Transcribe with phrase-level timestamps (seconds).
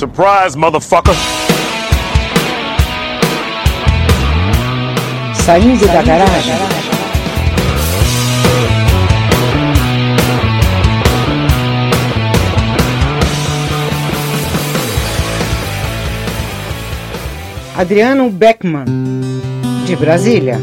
[0.00, 1.12] Surprise, motherfucker!
[5.44, 6.54] Saindo da garagem.
[17.76, 18.86] Adriano Beckman,
[19.84, 20.56] de Brasília.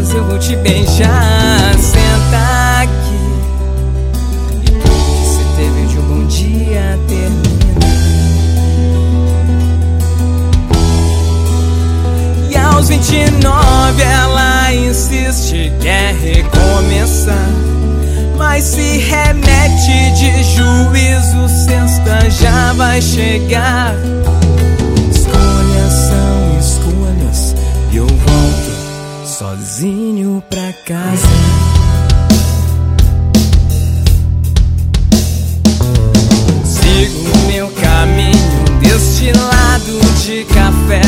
[0.00, 1.74] Taças eu vou te beijar.
[1.78, 3.20] Senta aqui,
[4.62, 7.40] e tudo que você teve de um bom dia termina.
[12.50, 17.50] E aos 29 ela insiste, quer recomeçar.
[18.36, 23.94] Mas se remete de juízo, sexta já vai chegar.
[29.70, 31.28] Sozinho pra casa.
[36.64, 41.02] Sigo meu caminho deste lado de café.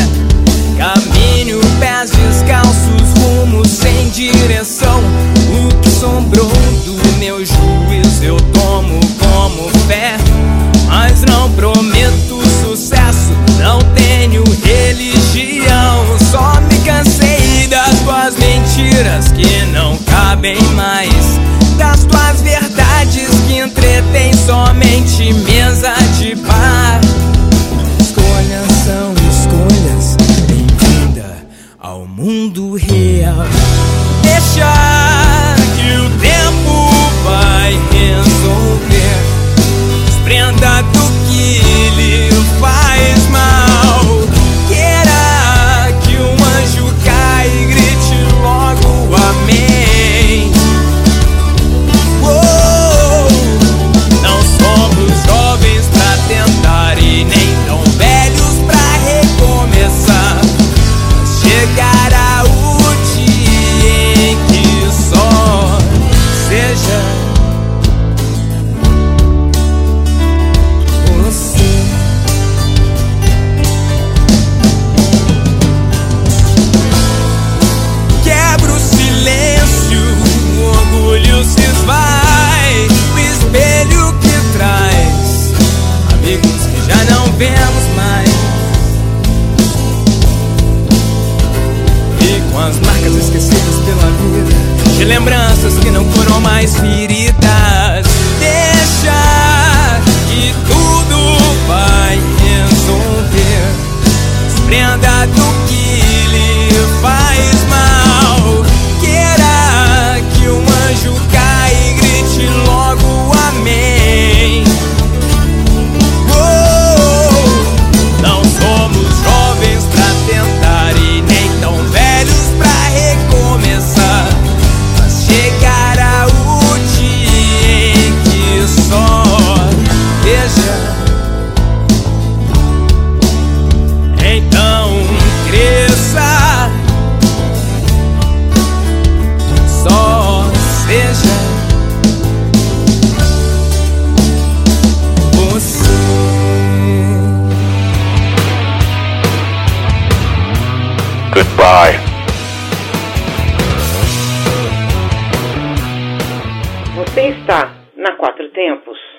[0.77, 5.01] Caminho, pés descalços, rumo sem direção.
[5.49, 6.49] O que sobrou
[6.85, 10.15] do meu juízo eu tomo como fé.
[10.87, 12.32] Mas não prometo
[24.45, 26.99] somente mesa de bar.
[27.99, 30.17] Escolhas são escolhas,
[30.47, 31.47] bem-vinda
[31.79, 33.45] ao mundo real.
[34.21, 36.32] Deixa que o tempo
[95.23, 98.05] lembranças que não foram mais feridas.
[98.39, 103.71] Deixa que tudo vai resolver.
[104.45, 108.65] Desprenda do que lhe faz mal.
[108.99, 111.15] Queira que um anjo
[151.33, 151.97] Goodbye.
[156.95, 159.12] Você está na Quatro Tempos.